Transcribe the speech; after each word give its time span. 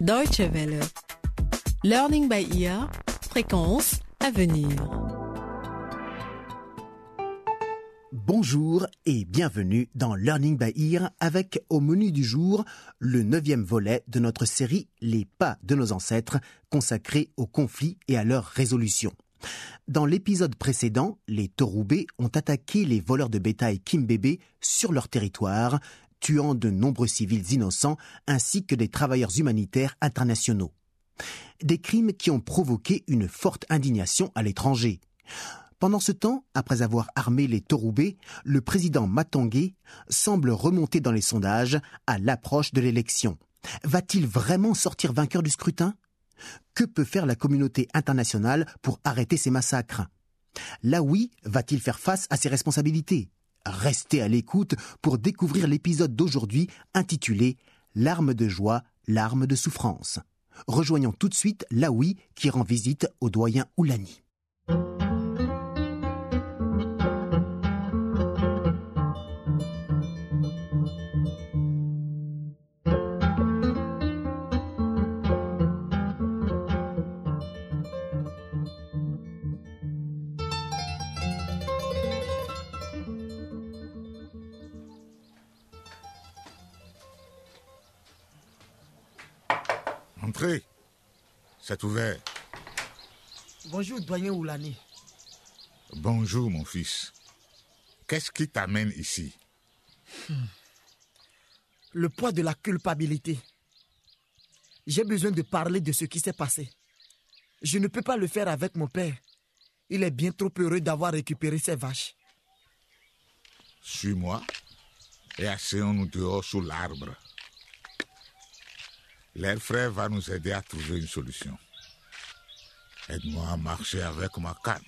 Deutsche 0.00 0.40
Welle. 0.40 0.80
Learning 1.84 2.26
by 2.26 2.48
ear. 2.58 2.90
Fréquence 3.28 4.00
à 4.18 4.30
venir. 4.30 4.66
Bonjour 8.10 8.86
et 9.04 9.26
bienvenue 9.26 9.90
dans 9.94 10.14
Learning 10.14 10.56
by 10.56 10.72
Ear 10.74 11.10
avec 11.20 11.62
au 11.68 11.80
menu 11.80 12.12
du 12.12 12.24
jour 12.24 12.64
le 12.98 13.22
neuvième 13.22 13.62
volet 13.62 14.02
de 14.08 14.20
notre 14.20 14.46
série 14.46 14.88
Les 15.02 15.26
pas 15.26 15.58
de 15.62 15.74
nos 15.74 15.92
ancêtres 15.92 16.38
consacré 16.70 17.28
aux 17.36 17.46
conflits 17.46 17.98
et 18.08 18.16
à 18.16 18.24
leur 18.24 18.46
résolution. 18.46 19.12
Dans 19.86 20.06
l'épisode 20.06 20.54
précédent, 20.54 21.18
les 21.28 21.48
Torubés 21.48 22.06
ont 22.18 22.28
attaqué 22.28 22.86
les 22.86 23.00
voleurs 23.00 23.28
de 23.28 23.38
bétail 23.38 23.80
Kimbébé 23.80 24.40
sur 24.62 24.92
leur 24.92 25.08
territoire, 25.08 25.78
tuant 26.20 26.54
de 26.54 26.70
nombreux 26.70 27.06
civils 27.06 27.52
innocents 27.52 27.96
ainsi 28.26 28.64
que 28.64 28.74
des 28.74 28.88
travailleurs 28.88 29.38
humanitaires 29.38 29.96
internationaux. 30.00 30.72
Des 31.62 31.78
crimes 31.78 32.12
qui 32.12 32.30
ont 32.30 32.40
provoqué 32.40 33.04
une 33.08 33.28
forte 33.28 33.66
indignation 33.68 34.30
à 34.34 34.42
l'étranger. 34.42 35.00
Pendant 35.78 36.00
ce 36.00 36.12
temps, 36.12 36.44
après 36.54 36.82
avoir 36.82 37.08
armé 37.14 37.46
les 37.46 37.62
Torubés, 37.62 38.18
le 38.44 38.60
président 38.60 39.06
Matangé 39.06 39.74
semble 40.08 40.50
remonter 40.50 41.00
dans 41.00 41.12
les 41.12 41.22
sondages 41.22 41.80
à 42.06 42.18
l'approche 42.18 42.72
de 42.72 42.82
l'élection. 42.82 43.38
Va-t-il 43.84 44.26
vraiment 44.26 44.74
sortir 44.74 45.12
vainqueur 45.12 45.42
du 45.42 45.50
scrutin? 45.50 45.94
Que 46.74 46.84
peut 46.84 47.04
faire 47.04 47.26
la 47.26 47.34
communauté 47.34 47.88
internationale 47.94 48.66
pour 48.82 49.00
arrêter 49.04 49.36
ces 49.36 49.50
massacres? 49.50 50.06
Là 50.82 51.02
oui, 51.02 51.30
va-t-il 51.44 51.80
faire 51.80 51.98
face 51.98 52.26
à 52.30 52.36
ses 52.36 52.48
responsabilités? 52.48 53.30
Restez 53.66 54.22
à 54.22 54.28
l'écoute 54.28 54.74
pour 55.02 55.18
découvrir 55.18 55.66
l'épisode 55.66 56.16
d'aujourd'hui 56.16 56.68
intitulé 56.94 57.56
L'arme 57.94 58.34
de 58.34 58.48
joie, 58.48 58.82
l'arme 59.08 59.46
de 59.46 59.56
souffrance. 59.56 60.20
Rejoignons 60.66 61.12
tout 61.12 61.28
de 61.28 61.34
suite 61.34 61.66
Laoui 61.70 62.16
qui 62.34 62.50
rend 62.50 62.62
visite 62.62 63.08
au 63.20 63.30
doyen 63.30 63.66
Oulani. 63.76 64.22
C'est 91.62 91.82
ouvert. 91.84 92.18
Bonjour, 93.66 94.00
doyen 94.00 94.32
Oulani. 94.32 94.76
Bonjour, 95.94 96.50
mon 96.50 96.64
fils. 96.64 97.12
Qu'est-ce 98.06 98.30
qui 98.30 98.48
t'amène 98.48 98.92
ici? 98.96 99.32
Le 101.92 102.08
poids 102.08 102.32
de 102.32 102.42
la 102.42 102.54
culpabilité. 102.54 103.38
J'ai 104.86 105.04
besoin 105.04 105.30
de 105.30 105.42
parler 105.42 105.80
de 105.80 105.92
ce 105.92 106.04
qui 106.06 106.18
s'est 106.20 106.32
passé. 106.32 106.70
Je 107.62 107.78
ne 107.78 107.88
peux 107.88 108.02
pas 108.02 108.16
le 108.16 108.26
faire 108.26 108.48
avec 108.48 108.76
mon 108.76 108.88
père. 108.88 109.14
Il 109.88 110.02
est 110.02 110.10
bien 110.10 110.32
trop 110.32 110.50
heureux 110.58 110.80
d'avoir 110.80 111.12
récupéré 111.12 111.58
ses 111.58 111.76
vaches. 111.76 112.14
Suis-moi 113.82 114.42
et 115.38 115.46
asseyons-nous 115.46 116.06
dehors 116.06 116.44
sous 116.44 116.60
l'arbre. 116.60 117.14
L'air 119.34 119.58
frère 119.58 119.90
va 119.90 120.08
nous 120.08 120.30
aider 120.30 120.52
à 120.52 120.62
trouver 120.62 120.98
une 120.98 121.06
solution. 121.06 121.56
Aide-moi 123.08 123.48
à 123.48 123.56
marcher 123.56 124.02
avec 124.02 124.36
ma 124.38 124.56
canne. 124.62 124.82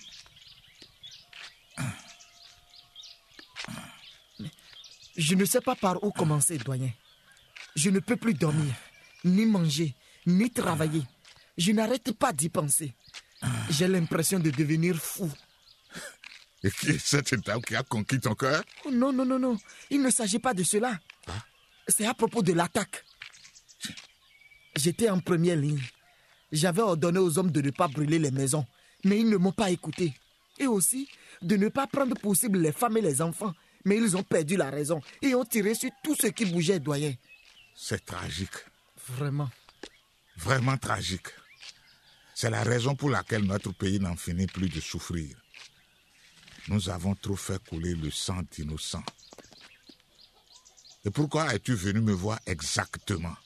Je 5.15 5.35
ne 5.35 5.45
sais 5.45 5.61
pas 5.61 5.75
par 5.75 6.03
où 6.03 6.11
commencer, 6.11 6.57
doyen. 6.57 6.91
Je 7.75 7.89
ne 7.89 7.99
peux 7.99 8.15
plus 8.15 8.33
dormir, 8.33 8.73
ni 9.23 9.45
manger, 9.45 9.95
ni 10.25 10.49
travailler. 10.51 11.03
Je 11.57 11.71
n'arrête 11.71 12.11
pas 12.13 12.33
d'y 12.33 12.49
penser. 12.49 12.93
J'ai 13.69 13.87
l'impression 13.87 14.39
de 14.39 14.49
devenir 14.49 14.95
fou. 14.95 15.31
Et 16.63 16.71
qui 16.71 16.91
est 16.91 16.99
cette 16.99 17.35
dame 17.45 17.61
qui 17.61 17.75
a 17.75 17.83
conquis 17.83 18.19
ton 18.19 18.35
cœur? 18.35 18.63
Oh 18.85 18.91
non, 18.91 19.11
non, 19.11 19.25
non, 19.25 19.37
non. 19.37 19.57
Il 19.89 20.01
ne 20.01 20.09
s'agit 20.09 20.39
pas 20.39 20.53
de 20.53 20.63
cela. 20.63 20.97
C'est 21.87 22.05
à 22.05 22.13
propos 22.13 22.41
de 22.41 22.53
l'attaque. 22.53 23.03
J'étais 24.83 25.09
en 25.09 25.21
première 25.21 25.55
ligne. 25.55 25.81
J'avais 26.51 26.81
ordonné 26.81 27.17
aux 27.17 27.39
hommes 27.39 27.51
de 27.51 27.61
ne 27.61 27.69
pas 27.69 27.87
brûler 27.87 28.19
les 28.19 28.31
maisons, 28.31 28.65
mais 29.05 29.17
ils 29.17 29.29
ne 29.29 29.37
m'ont 29.37 29.53
pas 29.53 29.71
écouté. 29.71 30.13
Et 30.59 30.67
aussi 30.67 31.07
de 31.41 31.55
ne 31.55 31.69
pas 31.69 31.87
prendre 31.87 32.19
pour 32.19 32.35
cible 32.35 32.59
les 32.59 32.73
femmes 32.73 32.97
et 32.97 33.01
les 33.01 33.21
enfants. 33.21 33.53
Mais 33.85 33.95
ils 33.95 34.17
ont 34.17 34.23
perdu 34.23 34.57
la 34.57 34.69
raison 34.69 34.99
et 35.21 35.35
ont 35.35 35.45
tiré 35.45 35.73
sur 35.73 35.89
tout 36.03 36.15
ce 36.15 36.27
qui 36.27 36.43
bougeait, 36.45 36.81
doyen. 36.81 37.13
C'est 37.73 38.03
tragique. 38.03 38.57
Vraiment. 39.07 39.49
Vraiment 40.35 40.75
tragique. 40.75 41.27
C'est 42.35 42.49
la 42.49 42.63
raison 42.63 42.93
pour 42.93 43.09
laquelle 43.09 43.43
notre 43.43 43.71
pays 43.71 44.01
n'en 44.01 44.17
finit 44.17 44.47
plus 44.47 44.67
de 44.67 44.81
souffrir. 44.81 45.37
Nous 46.67 46.89
avons 46.89 47.15
trop 47.15 47.37
fait 47.37 47.63
couler 47.69 47.95
le 47.95 48.11
sang 48.11 48.41
d'innocents. 48.51 49.05
Et 51.05 51.09
pourquoi 51.09 51.55
es-tu 51.55 51.73
venu 51.73 52.01
me 52.01 52.11
voir 52.11 52.41
exactement? 52.45 53.37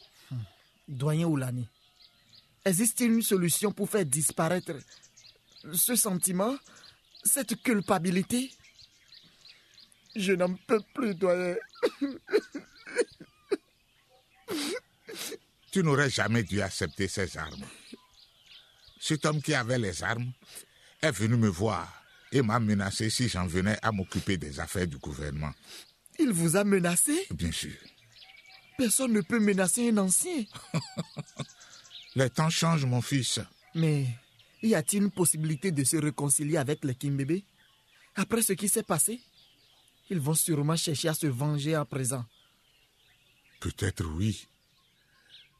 Doyen 0.88 1.28
Oulani, 1.28 1.68
existe-t-il 2.66 3.12
une 3.12 3.22
solution 3.22 3.72
pour 3.72 3.90
faire 3.90 4.06
disparaître 4.06 4.74
ce 5.74 5.96
sentiment, 5.96 6.56
cette 7.24 7.62
culpabilité? 7.62 8.52
Je 10.16 10.34
n'en 10.34 10.54
peux 10.56 10.82
plus, 10.94 11.14
doyen. 11.16 11.56
Tu 15.70 15.84
n'aurais 15.84 16.10
jamais 16.10 16.42
dû 16.44 16.62
accepter 16.62 17.08
ces 17.08 17.38
armes. 17.38 17.66
Cet 19.00 19.26
homme 19.26 19.42
qui 19.42 19.54
avait 19.54 19.78
les 19.78 20.02
armes 20.02 20.32
est 21.02 21.12
venu 21.12 21.36
me 21.36 21.50
voir 21.50 22.02
et 22.32 22.42
m'a 22.42 22.60
menacé 22.60 23.10
si 23.12 23.30
j'en 23.30 23.46
venais 23.46 23.78
à 23.84 23.92
m'occuper 23.92 24.38
des 24.38 24.60
affaires 24.60 24.88
du 24.88 24.98
gouvernement. 24.98 25.54
Il 26.18 26.32
vous 26.32 26.56
a 26.56 26.64
menacé? 26.64 27.28
Bien 27.32 27.52
sûr. 27.52 27.76
Personne 28.78 29.14
ne 29.14 29.22
peut 29.22 29.40
menacer 29.40 29.90
un 29.90 29.98
ancien. 29.98 30.46
Les 32.16 32.30
temps 32.30 32.50
changent, 32.50 32.86
mon 32.86 33.02
fils. 33.02 33.40
Mais 33.76 34.08
y 34.62 34.76
a-t-il 34.76 35.04
une 35.04 35.12
possibilité 35.12 35.72
de 35.72 35.84
se 35.84 35.98
réconcilier 35.98 36.58
avec 36.58 36.84
les 36.84 36.96
Kimbébé 36.96 37.44
Après 38.16 38.42
ce 38.42 38.54
qui 38.54 38.70
s'est 38.70 38.84
passé 38.84 39.20
Ils 40.10 40.20
vont 40.20 40.34
sûrement 40.34 40.76
chercher 40.76 41.10
à 41.10 41.14
se 41.14 41.28
venger 41.28 41.76
à 41.76 41.86
présent. 41.86 42.26
Peut-être 43.60 44.06
oui. 44.06 44.48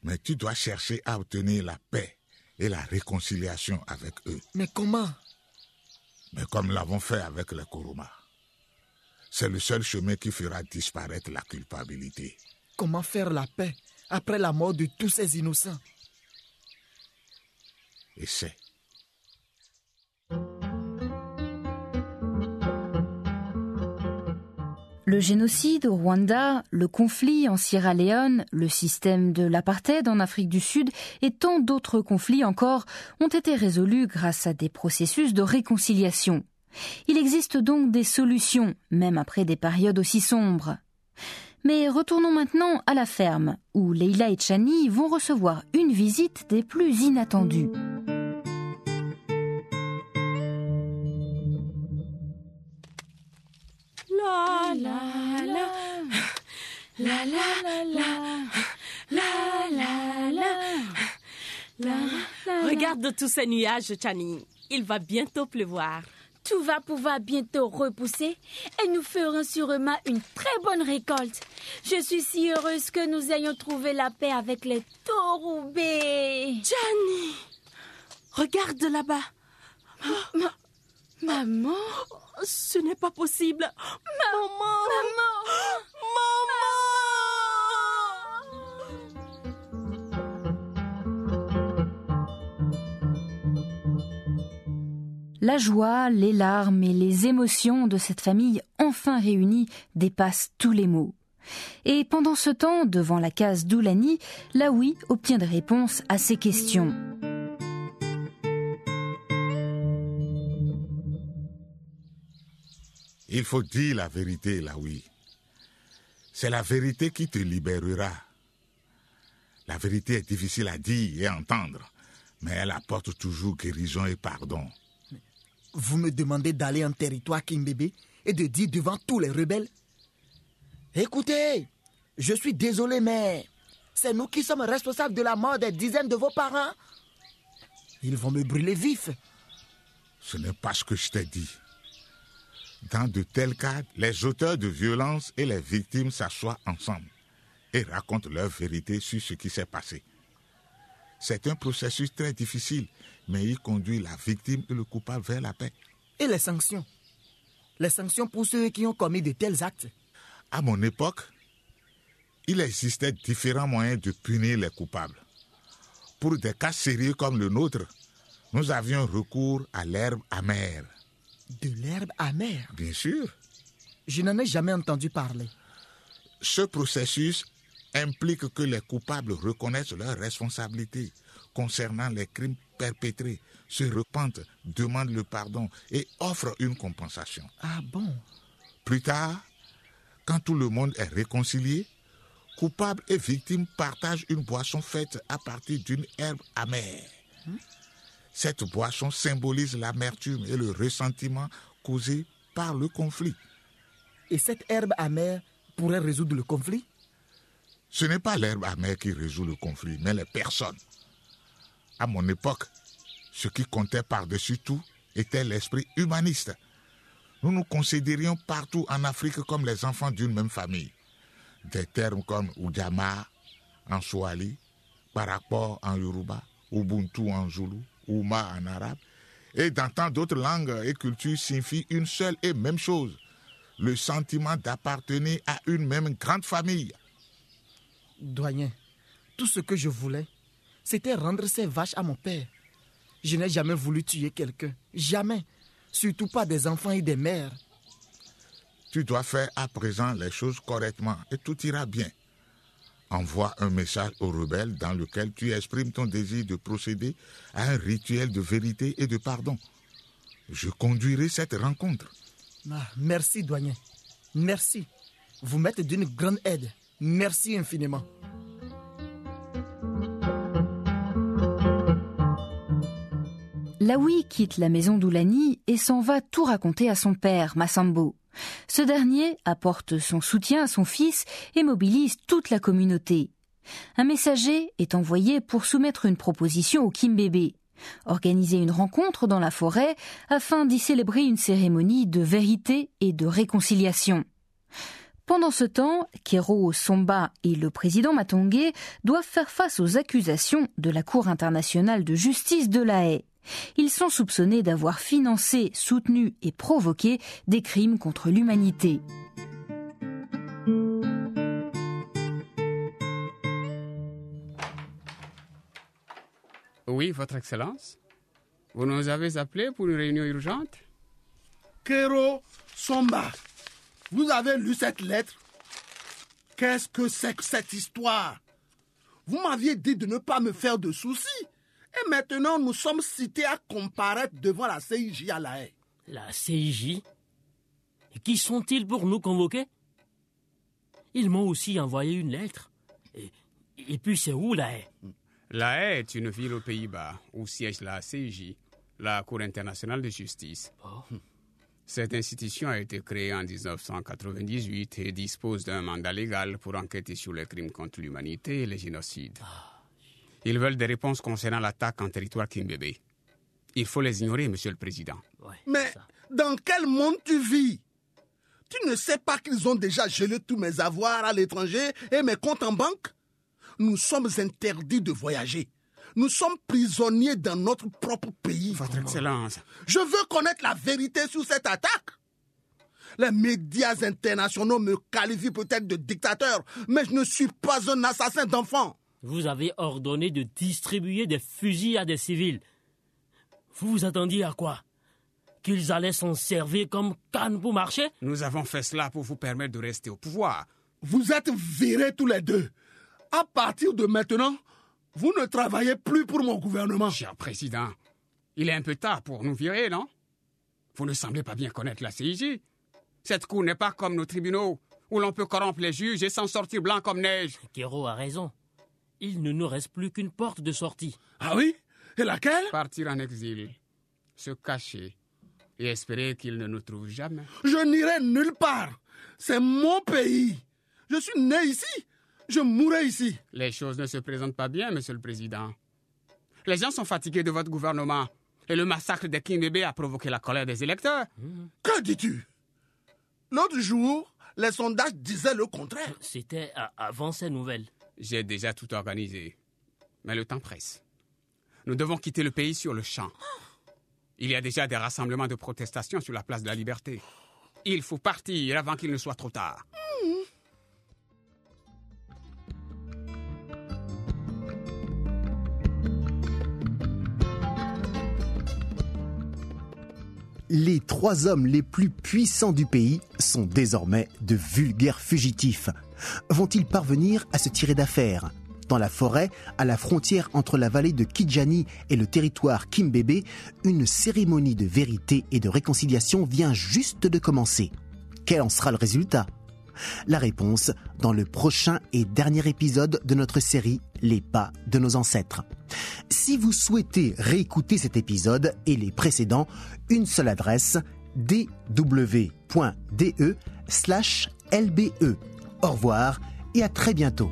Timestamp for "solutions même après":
38.04-39.44